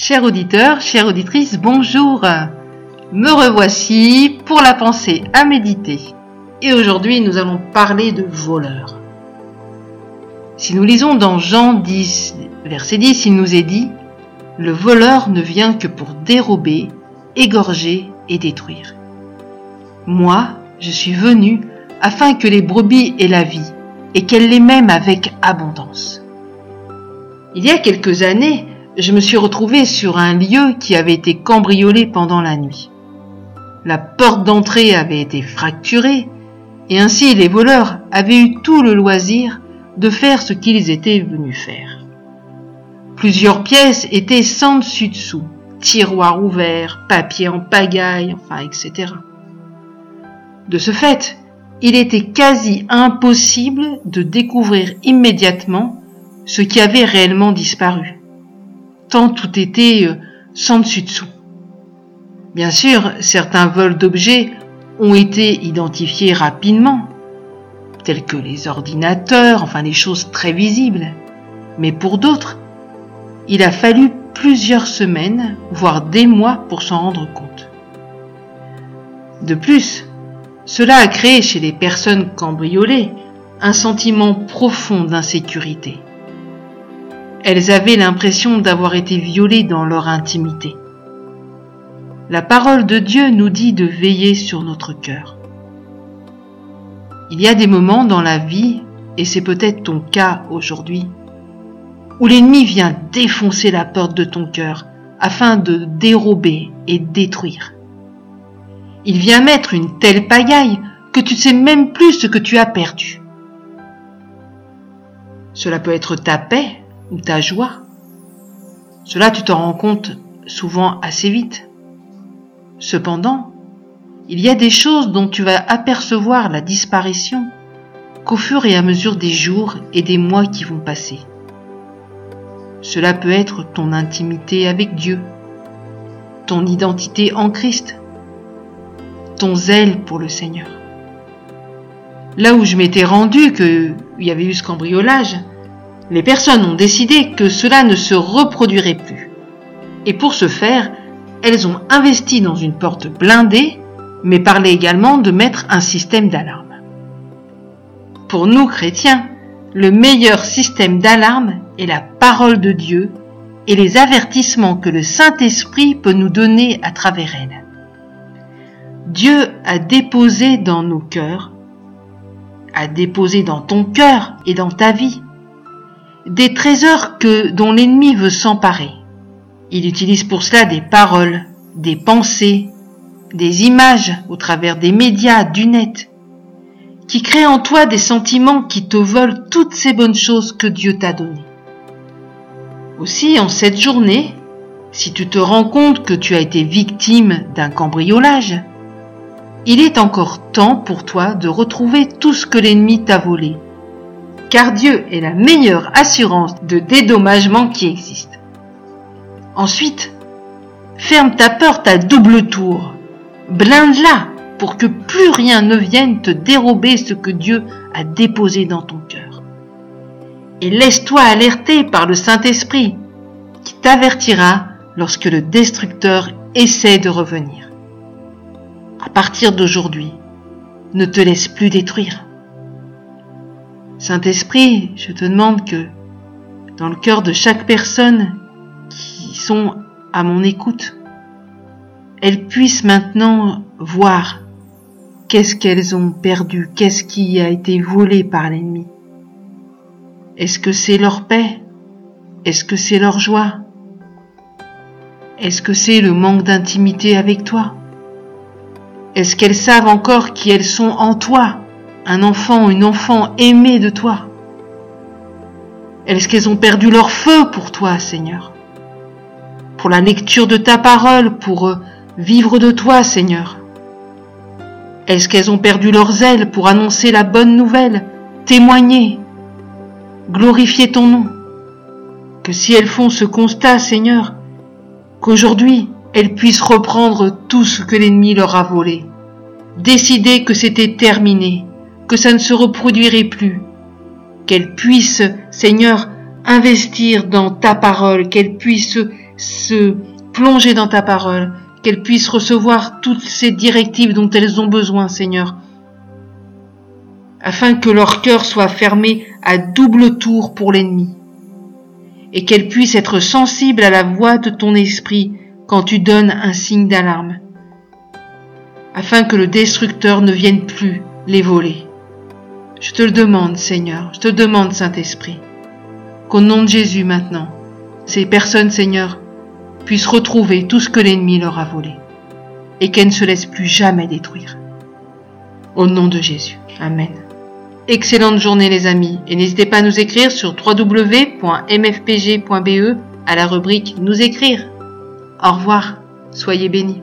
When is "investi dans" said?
151.90-152.54